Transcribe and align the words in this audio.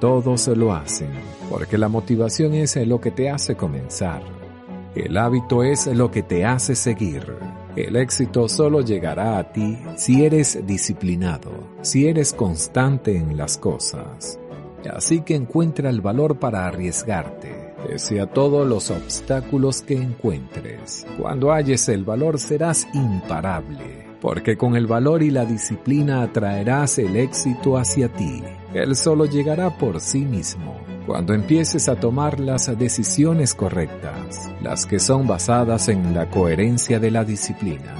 todos 0.00 0.48
lo 0.48 0.72
hacen, 0.72 1.10
porque 1.50 1.78
la 1.78 1.88
motivación 1.88 2.54
es 2.54 2.76
lo 2.86 3.00
que 3.00 3.10
te 3.10 3.30
hace 3.30 3.56
comenzar. 3.56 4.22
El 4.94 5.16
hábito 5.16 5.62
es 5.62 5.86
lo 5.86 6.10
que 6.10 6.22
te 6.22 6.44
hace 6.44 6.74
seguir. 6.74 7.34
El 7.76 7.94
éxito 7.96 8.48
solo 8.48 8.80
llegará 8.80 9.38
a 9.38 9.52
ti 9.52 9.78
si 9.96 10.24
eres 10.24 10.66
disciplinado, 10.66 11.52
si 11.82 12.08
eres 12.08 12.32
constante 12.32 13.16
en 13.16 13.36
las 13.36 13.58
cosas. 13.58 14.40
Así 14.92 15.20
que 15.20 15.34
encuentra 15.34 15.90
el 15.90 16.00
valor 16.00 16.38
para 16.38 16.66
arriesgarte, 16.66 17.74
pese 17.86 18.20
a 18.20 18.26
todos 18.26 18.66
los 18.66 18.90
obstáculos 18.90 19.82
que 19.82 19.94
encuentres. 19.94 21.06
Cuando 21.18 21.52
halles 21.52 21.88
el 21.88 22.04
valor 22.04 22.40
serás 22.40 22.88
imparable, 22.94 24.07
porque 24.20 24.56
con 24.56 24.76
el 24.76 24.86
valor 24.86 25.22
y 25.22 25.30
la 25.30 25.44
disciplina 25.44 26.22
atraerás 26.22 26.98
el 26.98 27.16
éxito 27.16 27.76
hacia 27.76 28.08
ti. 28.08 28.42
Él 28.74 28.96
solo 28.96 29.26
llegará 29.26 29.76
por 29.78 30.00
sí 30.00 30.24
mismo. 30.24 30.76
Cuando 31.06 31.32
empieces 31.32 31.88
a 31.88 31.96
tomar 31.96 32.38
las 32.38 32.76
decisiones 32.78 33.54
correctas, 33.54 34.50
las 34.62 34.84
que 34.84 34.98
son 34.98 35.26
basadas 35.26 35.88
en 35.88 36.14
la 36.14 36.28
coherencia 36.28 36.98
de 37.00 37.10
la 37.10 37.24
disciplina, 37.24 37.94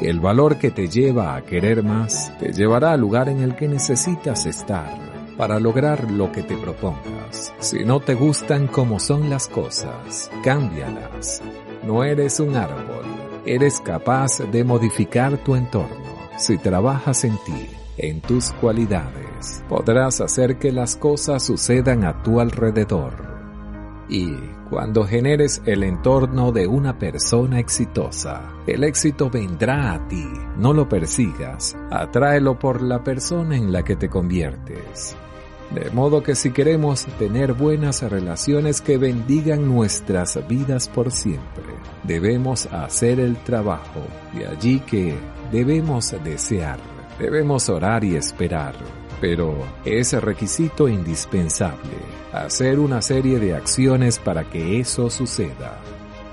el 0.00 0.20
valor 0.20 0.58
que 0.58 0.70
te 0.70 0.88
lleva 0.88 1.36
a 1.36 1.42
querer 1.42 1.82
más 1.82 2.36
te 2.38 2.52
llevará 2.52 2.92
al 2.92 3.00
lugar 3.00 3.28
en 3.28 3.40
el 3.40 3.54
que 3.54 3.68
necesitas 3.68 4.46
estar 4.46 4.98
para 5.36 5.60
lograr 5.60 6.10
lo 6.10 6.30
que 6.32 6.42
te 6.42 6.56
propongas. 6.56 7.54
Si 7.60 7.84
no 7.84 8.00
te 8.00 8.14
gustan 8.14 8.66
como 8.66 8.98
son 8.98 9.30
las 9.30 9.48
cosas, 9.48 10.30
cámbialas. 10.44 11.40
No 11.84 12.04
eres 12.04 12.38
un 12.40 12.56
árbol, 12.56 13.04
eres 13.46 13.80
capaz 13.80 14.38
de 14.38 14.64
modificar 14.64 15.38
tu 15.38 15.56
entorno 15.56 16.12
si 16.38 16.58
trabajas 16.58 17.24
en 17.24 17.36
ti, 17.44 17.68
en 17.96 18.20
tus 18.20 18.52
cualidades. 18.52 19.62
Podrás 19.68 20.20
hacer 20.20 20.58
que 20.58 20.72
las 20.72 20.96
cosas 20.96 21.42
sucedan 21.42 22.04
a 22.04 22.22
tu 22.22 22.40
alrededor. 22.40 23.32
Y 24.08 24.34
cuando 24.68 25.04
generes 25.04 25.62
el 25.64 25.84
entorno 25.84 26.52
de 26.52 26.66
una 26.66 26.98
persona 26.98 27.60
exitosa, 27.60 28.52
el 28.66 28.84
éxito 28.84 29.30
vendrá 29.30 29.92
a 29.92 30.08
ti. 30.08 30.26
No 30.58 30.72
lo 30.72 30.88
persigas, 30.88 31.76
atráelo 31.90 32.58
por 32.58 32.82
la 32.82 33.02
persona 33.02 33.56
en 33.56 33.72
la 33.72 33.82
que 33.82 33.96
te 33.96 34.08
conviertes. 34.08 35.16
De 35.70 35.90
modo 35.90 36.22
que 36.22 36.34
si 36.34 36.50
queremos 36.50 37.06
tener 37.18 37.54
buenas 37.54 38.02
relaciones 38.02 38.82
que 38.82 38.98
bendigan 38.98 39.66
nuestras 39.66 40.38
vidas 40.46 40.88
por 40.88 41.10
siempre, 41.10 41.64
debemos 42.02 42.66
hacer 42.66 43.20
el 43.20 43.36
trabajo. 43.36 44.02
De 44.34 44.46
allí 44.46 44.80
que 44.80 45.14
debemos 45.50 46.14
desear, 46.22 46.78
debemos 47.18 47.68
orar 47.70 48.04
y 48.04 48.16
esperar. 48.16 48.74
Pero 49.20 49.54
es 49.84 50.12
requisito 50.12 50.88
indispensable 50.88 51.96
hacer 52.32 52.78
una 52.78 53.00
serie 53.00 53.38
de 53.38 53.54
acciones 53.54 54.18
para 54.18 54.44
que 54.44 54.80
eso 54.80 55.08
suceda. 55.10 55.78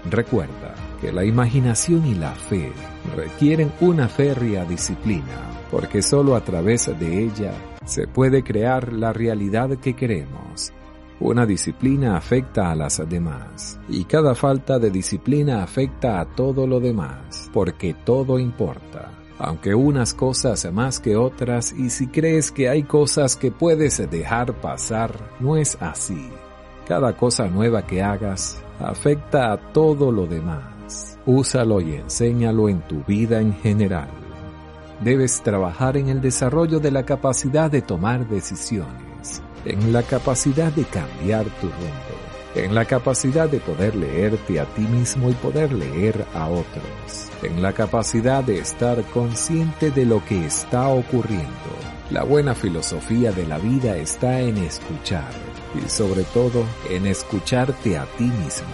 Recuerda 0.09 0.75
que 0.99 1.11
la 1.11 1.23
imaginación 1.23 2.05
y 2.05 2.15
la 2.15 2.31
fe 2.31 2.71
requieren 3.15 3.71
una 3.79 4.07
férrea 4.07 4.65
disciplina, 4.65 5.65
porque 5.71 6.01
solo 6.01 6.35
a 6.35 6.43
través 6.43 6.87
de 6.99 7.23
ella 7.23 7.53
se 7.89 8.07
puede 8.07 8.43
crear 8.43 8.93
la 8.93 9.11
realidad 9.11 9.77
que 9.79 9.95
queremos. 9.95 10.71
Una 11.19 11.45
disciplina 11.45 12.15
afecta 12.15 12.71
a 12.71 12.75
las 12.75 13.01
demás 13.09 13.79
y 13.89 14.05
cada 14.05 14.35
falta 14.35 14.79
de 14.79 14.91
disciplina 14.91 15.63
afecta 15.63 16.21
a 16.21 16.25
todo 16.25 16.67
lo 16.67 16.79
demás, 16.79 17.49
porque 17.51 17.95
todo 18.05 18.39
importa. 18.39 19.11
Aunque 19.39 19.73
unas 19.73 20.13
cosas 20.13 20.71
más 20.71 20.99
que 20.99 21.15
otras 21.15 21.73
y 21.73 21.89
si 21.89 22.07
crees 22.07 22.51
que 22.51 22.69
hay 22.69 22.83
cosas 22.83 23.35
que 23.35 23.51
puedes 23.51 23.97
dejar 24.09 24.53
pasar, 24.61 25.31
no 25.39 25.57
es 25.57 25.77
así. 25.81 26.29
Cada 26.87 27.17
cosa 27.17 27.47
nueva 27.47 27.85
que 27.85 28.01
hagas 28.01 28.61
afecta 28.79 29.51
a 29.51 29.57
todo 29.57 30.11
lo 30.11 30.27
demás. 30.27 31.17
Úsalo 31.25 31.81
y 31.81 31.95
enséñalo 31.95 32.69
en 32.69 32.81
tu 32.81 33.03
vida 33.03 33.41
en 33.41 33.53
general 33.53 34.28
debes 35.01 35.41
trabajar 35.41 35.97
en 35.97 36.09
el 36.09 36.21
desarrollo 36.21 36.79
de 36.79 36.91
la 36.91 37.03
capacidad 37.03 37.71
de 37.71 37.81
tomar 37.81 38.27
decisiones, 38.27 39.41
en 39.65 39.93
la 39.93 40.03
capacidad 40.03 40.71
de 40.71 40.83
cambiar 40.83 41.45
tu 41.61 41.67
rumbo, 41.67 42.19
en 42.55 42.75
la 42.75 42.85
capacidad 42.85 43.49
de 43.49 43.59
poder 43.59 43.95
leerte 43.95 44.59
a 44.59 44.65
ti 44.65 44.81
mismo 44.81 45.29
y 45.29 45.33
poder 45.33 45.71
leer 45.71 46.25
a 46.33 46.47
otros, 46.47 47.29
en 47.43 47.61
la 47.61 47.73
capacidad 47.73 48.43
de 48.43 48.59
estar 48.59 49.01
consciente 49.05 49.91
de 49.91 50.05
lo 50.05 50.23
que 50.25 50.45
está 50.45 50.89
ocurriendo. 50.89 51.49
La 52.11 52.23
buena 52.23 52.55
filosofía 52.55 53.31
de 53.31 53.45
la 53.45 53.59
vida 53.59 53.95
está 53.95 54.41
en 54.41 54.57
escuchar 54.57 55.29
y 55.75 55.87
sobre 55.87 56.23
todo 56.23 56.63
en 56.89 57.05
escucharte 57.05 57.97
a 57.97 58.05
ti 58.17 58.23
mismo. 58.23 58.67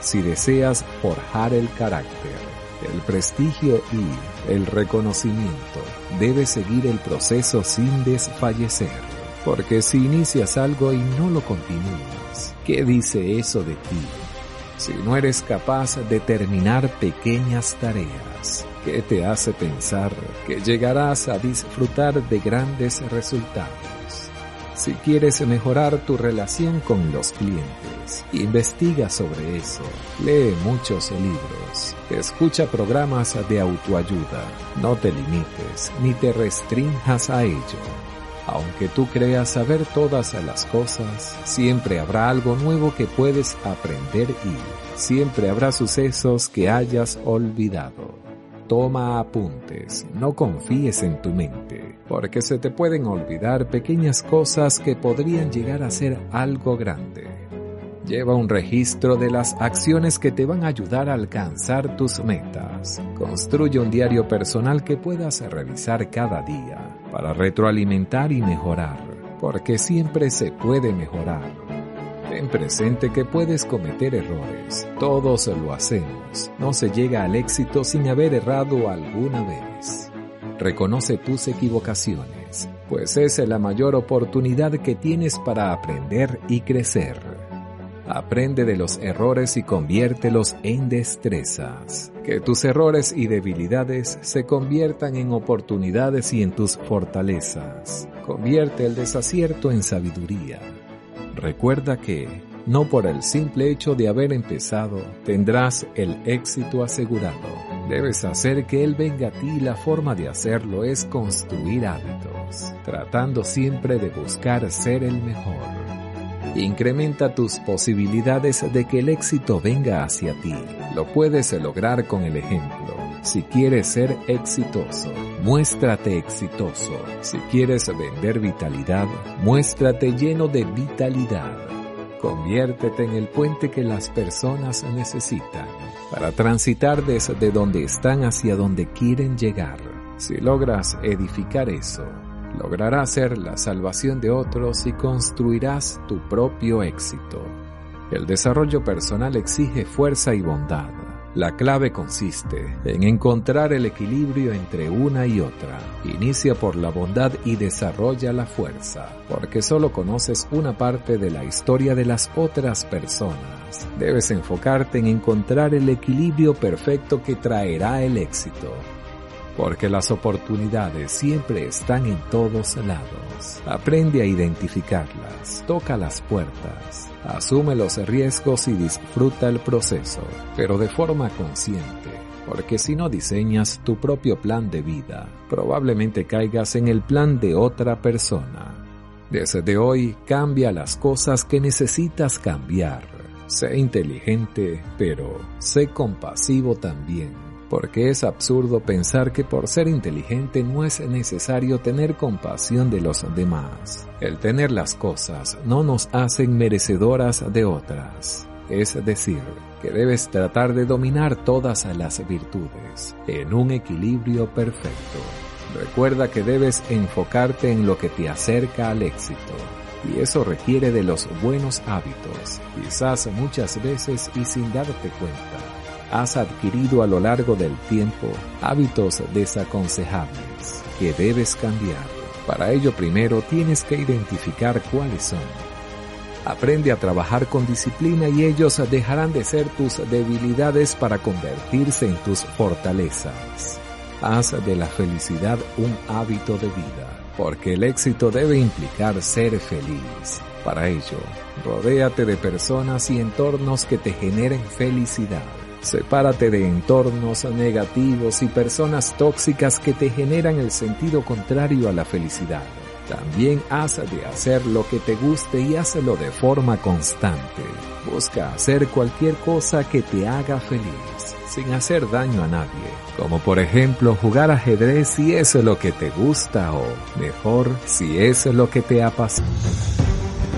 Si 0.00 0.22
deseas 0.22 0.84
forjar 1.02 1.52
el 1.52 1.68
carácter, 1.78 2.53
el 2.92 3.00
prestigio 3.00 3.82
y 3.92 4.50
el 4.52 4.66
reconocimiento 4.66 5.80
debe 6.18 6.46
seguir 6.46 6.86
el 6.86 6.98
proceso 6.98 7.62
sin 7.62 8.04
desfallecer, 8.04 8.90
porque 9.44 9.82
si 9.82 9.98
inicias 9.98 10.56
algo 10.56 10.92
y 10.92 10.98
no 10.98 11.30
lo 11.30 11.40
continúas, 11.40 12.54
¿qué 12.64 12.84
dice 12.84 13.38
eso 13.38 13.62
de 13.62 13.74
ti? 13.74 14.00
Si 14.76 14.92
no 14.92 15.16
eres 15.16 15.42
capaz 15.42 15.96
de 15.96 16.20
terminar 16.20 16.88
pequeñas 16.98 17.76
tareas, 17.80 18.66
¿qué 18.84 19.02
te 19.02 19.24
hace 19.24 19.52
pensar 19.52 20.12
que 20.46 20.60
llegarás 20.60 21.28
a 21.28 21.38
disfrutar 21.38 22.28
de 22.28 22.38
grandes 22.40 23.00
resultados? 23.10 23.93
Si 24.74 24.92
quieres 24.94 25.40
mejorar 25.46 25.98
tu 25.98 26.16
relación 26.16 26.80
con 26.80 27.12
los 27.12 27.32
clientes, 27.32 28.24
investiga 28.32 29.08
sobre 29.08 29.56
eso, 29.56 29.84
lee 30.24 30.52
muchos 30.64 31.12
libros, 31.12 31.94
escucha 32.10 32.66
programas 32.66 33.36
de 33.48 33.60
autoayuda, 33.60 34.44
no 34.82 34.96
te 34.96 35.12
limites 35.12 35.92
ni 36.02 36.12
te 36.14 36.32
restrinjas 36.32 37.30
a 37.30 37.44
ello. 37.44 37.60
Aunque 38.46 38.88
tú 38.88 39.06
creas 39.06 39.50
saber 39.50 39.86
todas 39.94 40.34
las 40.44 40.66
cosas, 40.66 41.36
siempre 41.44 42.00
habrá 42.00 42.28
algo 42.28 42.56
nuevo 42.56 42.92
que 42.94 43.06
puedes 43.06 43.56
aprender 43.64 44.28
y 44.30 44.98
siempre 44.98 45.48
habrá 45.48 45.72
sucesos 45.72 46.48
que 46.48 46.68
hayas 46.68 47.18
olvidado. 47.24 48.03
Toma 48.74 49.20
apuntes, 49.20 50.04
no 50.14 50.32
confíes 50.32 51.04
en 51.04 51.22
tu 51.22 51.30
mente, 51.30 51.96
porque 52.08 52.42
se 52.42 52.58
te 52.58 52.72
pueden 52.72 53.06
olvidar 53.06 53.68
pequeñas 53.68 54.20
cosas 54.24 54.80
que 54.80 54.96
podrían 54.96 55.52
llegar 55.52 55.84
a 55.84 55.92
ser 55.92 56.18
algo 56.32 56.76
grande. 56.76 57.28
Lleva 58.04 58.34
un 58.34 58.48
registro 58.48 59.14
de 59.14 59.30
las 59.30 59.54
acciones 59.60 60.18
que 60.18 60.32
te 60.32 60.44
van 60.44 60.64
a 60.64 60.66
ayudar 60.66 61.08
a 61.08 61.14
alcanzar 61.14 61.96
tus 61.96 62.18
metas. 62.24 63.00
Construye 63.16 63.78
un 63.78 63.92
diario 63.92 64.26
personal 64.26 64.82
que 64.82 64.96
puedas 64.96 65.40
revisar 65.48 66.10
cada 66.10 66.42
día 66.42 66.98
para 67.12 67.32
retroalimentar 67.32 68.32
y 68.32 68.42
mejorar, 68.42 68.98
porque 69.38 69.78
siempre 69.78 70.30
se 70.30 70.50
puede 70.50 70.92
mejorar. 70.92 71.63
Ten 72.30 72.48
presente 72.48 73.12
que 73.12 73.24
puedes 73.24 73.64
cometer 73.64 74.14
errores. 74.14 74.88
Todos 74.98 75.46
lo 75.46 75.72
hacemos. 75.72 76.50
No 76.58 76.72
se 76.72 76.90
llega 76.90 77.24
al 77.24 77.36
éxito 77.36 77.84
sin 77.84 78.08
haber 78.08 78.34
errado 78.34 78.88
alguna 78.88 79.42
vez. 79.42 80.10
Reconoce 80.58 81.18
tus 81.18 81.48
equivocaciones, 81.48 82.68
pues 82.88 83.16
es 83.16 83.38
la 83.40 83.58
mayor 83.58 83.94
oportunidad 83.94 84.72
que 84.72 84.94
tienes 84.94 85.38
para 85.38 85.72
aprender 85.72 86.40
y 86.48 86.60
crecer. 86.60 87.20
Aprende 88.06 88.64
de 88.64 88.76
los 88.76 88.98
errores 88.98 89.56
y 89.56 89.62
conviértelos 89.62 90.56
en 90.62 90.88
destrezas. 90.88 92.12
Que 92.22 92.40
tus 92.40 92.64
errores 92.64 93.12
y 93.16 93.26
debilidades 93.26 94.18
se 94.22 94.44
conviertan 94.44 95.16
en 95.16 95.32
oportunidades 95.32 96.32
y 96.32 96.42
en 96.42 96.52
tus 96.52 96.76
fortalezas. 96.76 98.08
Convierte 98.24 98.86
el 98.86 98.94
desacierto 98.94 99.70
en 99.70 99.82
sabiduría 99.82 100.60
Recuerda 101.44 101.98
que, 101.98 102.26
no 102.64 102.84
por 102.88 103.06
el 103.06 103.22
simple 103.22 103.70
hecho 103.70 103.94
de 103.94 104.08
haber 104.08 104.32
empezado, 104.32 105.02
tendrás 105.26 105.86
el 105.94 106.22
éxito 106.24 106.82
asegurado. 106.82 107.36
Debes 107.86 108.24
hacer 108.24 108.64
que 108.64 108.82
Él 108.82 108.94
venga 108.94 109.28
a 109.28 109.30
ti 109.30 109.48
y 109.58 109.60
la 109.60 109.74
forma 109.74 110.14
de 110.14 110.26
hacerlo 110.26 110.84
es 110.84 111.04
construir 111.04 111.86
hábitos, 111.86 112.72
tratando 112.82 113.44
siempre 113.44 113.98
de 113.98 114.08
buscar 114.08 114.70
ser 114.70 115.04
el 115.04 115.22
mejor. 115.22 115.60
Incrementa 116.54 117.34
tus 117.34 117.58
posibilidades 117.58 118.64
de 118.72 118.86
que 118.86 119.00
el 119.00 119.10
éxito 119.10 119.60
venga 119.60 120.02
hacia 120.02 120.32
ti. 120.40 120.54
Lo 120.94 121.04
puedes 121.04 121.52
lograr 121.52 122.06
con 122.06 122.22
el 122.22 122.38
ejemplo. 122.38 123.03
Si 123.24 123.42
quieres 123.44 123.86
ser 123.86 124.18
exitoso, 124.28 125.10
muéstrate 125.42 126.18
exitoso. 126.18 126.92
Si 127.22 127.38
quieres 127.50 127.90
vender 127.96 128.38
vitalidad, 128.38 129.06
muéstrate 129.42 130.12
lleno 130.12 130.46
de 130.46 130.64
vitalidad. 130.64 131.56
Conviértete 132.20 133.04
en 133.04 133.12
el 133.12 133.28
puente 133.28 133.70
que 133.70 133.82
las 133.82 134.10
personas 134.10 134.84
necesitan 134.94 135.66
para 136.10 136.32
transitar 136.32 137.02
desde 137.02 137.50
donde 137.50 137.84
están 137.84 138.24
hacia 138.24 138.56
donde 138.56 138.92
quieren 138.92 139.38
llegar. 139.38 139.78
Si 140.18 140.36
logras 140.36 140.98
edificar 141.02 141.70
eso, 141.70 142.04
lograrás 142.58 143.10
ser 143.10 143.38
la 143.38 143.56
salvación 143.56 144.20
de 144.20 144.30
otros 144.30 144.84
y 144.86 144.92
construirás 144.92 145.98
tu 146.06 146.20
propio 146.28 146.82
éxito. 146.82 147.42
El 148.10 148.26
desarrollo 148.26 148.84
personal 148.84 149.34
exige 149.34 149.86
fuerza 149.86 150.34
y 150.34 150.42
bondad. 150.42 151.03
La 151.34 151.56
clave 151.56 151.90
consiste 151.90 152.76
en 152.84 153.02
encontrar 153.02 153.72
el 153.72 153.86
equilibrio 153.86 154.52
entre 154.52 154.88
una 154.88 155.26
y 155.26 155.40
otra. 155.40 155.80
Inicia 156.04 156.54
por 156.54 156.76
la 156.76 156.90
bondad 156.90 157.32
y 157.44 157.56
desarrolla 157.56 158.32
la 158.32 158.46
fuerza, 158.46 159.08
porque 159.28 159.60
solo 159.60 159.90
conoces 159.90 160.46
una 160.52 160.78
parte 160.78 161.18
de 161.18 161.32
la 161.32 161.42
historia 161.42 161.96
de 161.96 162.04
las 162.04 162.30
otras 162.36 162.84
personas. 162.84 163.88
Debes 163.98 164.30
enfocarte 164.30 165.00
en 165.00 165.08
encontrar 165.08 165.74
el 165.74 165.88
equilibrio 165.88 166.54
perfecto 166.54 167.20
que 167.20 167.34
traerá 167.34 168.00
el 168.04 168.16
éxito 168.16 168.72
porque 169.56 169.88
las 169.88 170.10
oportunidades 170.10 171.12
siempre 171.12 171.66
están 171.66 172.06
en 172.06 172.18
todos 172.30 172.76
lados. 172.76 173.62
Aprende 173.66 174.22
a 174.22 174.24
identificarlas, 174.24 175.64
toca 175.66 175.96
las 175.96 176.20
puertas, 176.22 177.08
asume 177.24 177.74
los 177.74 177.96
riesgos 178.06 178.68
y 178.68 178.72
disfruta 178.72 179.48
el 179.48 179.60
proceso, 179.60 180.22
pero 180.56 180.76
de 180.78 180.88
forma 180.88 181.28
consciente, 181.30 182.10
porque 182.46 182.78
si 182.78 182.96
no 182.96 183.08
diseñas 183.08 183.80
tu 183.84 183.96
propio 183.96 184.40
plan 184.40 184.70
de 184.70 184.82
vida, 184.82 185.28
probablemente 185.48 186.26
caigas 186.26 186.74
en 186.76 186.88
el 186.88 187.02
plan 187.02 187.38
de 187.38 187.54
otra 187.54 188.00
persona. 188.00 188.74
Desde 189.30 189.76
hoy 189.76 190.16
cambia 190.26 190.70
las 190.70 190.96
cosas 190.96 191.44
que 191.44 191.60
necesitas 191.60 192.38
cambiar. 192.38 193.02
Sé 193.46 193.76
inteligente, 193.76 194.82
pero 194.96 195.38
sé 195.58 195.88
compasivo 195.88 196.76
también 196.76 197.43
porque 197.68 198.10
es 198.10 198.24
absurdo 198.24 198.80
pensar 198.80 199.32
que 199.32 199.44
por 199.44 199.68
ser 199.68 199.88
inteligente 199.88 200.62
no 200.62 200.84
es 200.84 201.00
necesario 201.00 201.80
tener 201.80 202.16
compasión 202.16 202.90
de 202.90 203.00
los 203.00 203.24
demás. 203.34 204.06
El 204.20 204.38
tener 204.38 204.70
las 204.70 204.94
cosas 204.94 205.58
no 205.64 205.82
nos 205.82 206.08
hacen 206.12 206.56
merecedoras 206.56 207.44
de 207.52 207.64
otras. 207.64 208.46
Es 208.68 209.04
decir, 209.04 209.42
que 209.82 209.90
debes 209.90 210.28
tratar 210.30 210.74
de 210.74 210.86
dominar 210.86 211.36
todas 211.44 211.84
las 211.96 212.26
virtudes 212.26 213.14
en 213.26 213.52
un 213.52 213.70
equilibrio 213.70 214.52
perfecto. 214.52 215.18
Recuerda 215.74 216.30
que 216.30 216.42
debes 216.42 216.82
enfocarte 216.88 217.70
en 217.70 217.86
lo 217.86 217.98
que 217.98 218.08
te 218.08 218.28
acerca 218.28 218.90
al 218.90 219.02
éxito. 219.02 219.54
Y 220.14 220.20
eso 220.20 220.44
requiere 220.44 220.92
de 220.92 221.02
los 221.02 221.28
buenos 221.42 221.82
hábitos, 221.86 222.60
quizás 222.74 223.26
muchas 223.28 223.82
veces 223.82 224.30
y 224.34 224.44
sin 224.44 224.70
darte 224.72 225.08
cuenta 225.18 225.73
has 226.14 226.36
adquirido 226.36 227.02
a 227.02 227.08
lo 227.08 227.18
largo 227.18 227.56
del 227.56 227.76
tiempo 227.88 228.28
hábitos 228.62 229.20
desaconsejables 229.34 230.84
que 230.96 231.12
debes 231.12 231.56
cambiar. 231.56 232.06
Para 232.46 232.70
ello 232.70 232.92
primero 232.92 233.42
tienes 233.42 233.82
que 233.82 233.96
identificar 233.96 234.80
cuáles 234.92 235.24
son. 235.24 235.40
Aprende 236.44 236.92
a 236.92 236.96
trabajar 236.96 237.46
con 237.46 237.66
disciplina 237.66 238.28
y 238.28 238.44
ellos 238.44 238.80
dejarán 238.88 239.32
de 239.32 239.42
ser 239.42 239.68
tus 239.70 240.08
debilidades 240.08 240.94
para 240.94 241.18
convertirse 241.18 242.06
en 242.06 242.16
tus 242.18 242.44
fortalezas. 242.44 243.80
Haz 244.22 244.64
de 244.64 244.76
la 244.76 244.86
felicidad 244.86 245.58
un 245.78 245.96
hábito 246.06 246.56
de 246.58 246.68
vida, 246.68 247.24
porque 247.36 247.74
el 247.74 247.82
éxito 247.82 248.30
debe 248.30 248.56
implicar 248.56 249.20
ser 249.20 249.58
feliz. 249.58 250.40
Para 250.64 250.88
ello, 250.88 251.18
rodéate 251.64 252.24
de 252.24 252.36
personas 252.36 253.10
y 253.10 253.18
entornos 253.18 253.84
que 253.84 253.98
te 253.98 254.12
generen 254.12 254.62
felicidad 254.64 255.63
Sepárate 255.84 256.48
de 256.48 256.66
entornos 256.66 257.44
negativos 257.44 258.42
y 258.42 258.46
personas 258.46 259.14
tóxicas 259.18 259.78
que 259.78 259.92
te 259.92 260.08
generan 260.08 260.58
el 260.58 260.70
sentido 260.70 261.22
contrario 261.22 261.90
a 261.90 261.92
la 261.92 262.06
felicidad. 262.06 262.62
También 263.06 263.62
haz 263.68 263.96
de 263.96 264.24
hacer 264.24 264.64
lo 264.64 264.88
que 264.88 264.98
te 264.98 265.14
guste 265.14 265.60
y 265.60 265.76
hazlo 265.76 266.16
de 266.16 266.30
forma 266.30 266.78
constante. 266.78 267.62
Busca 268.10 268.54
hacer 268.54 268.88
cualquier 268.88 269.34
cosa 269.34 269.86
que 269.86 270.00
te 270.00 270.26
haga 270.26 270.58
feliz, 270.58 271.36
sin 271.50 271.70
hacer 271.74 272.10
daño 272.10 272.44
a 272.44 272.48
nadie. 272.48 272.88
Como 273.18 273.38
por 273.40 273.58
ejemplo 273.58 274.16
jugar 274.16 274.50
ajedrez 274.50 275.08
si 275.08 275.34
es 275.34 275.54
lo 275.54 275.78
que 275.78 275.92
te 275.92 276.08
gusta 276.08 276.72
o, 276.72 276.86
mejor, 277.20 277.68
si 277.84 278.18
es 278.18 278.46
lo 278.46 278.70
que 278.70 278.80
te 278.80 279.02
apasiona. 279.02 279.50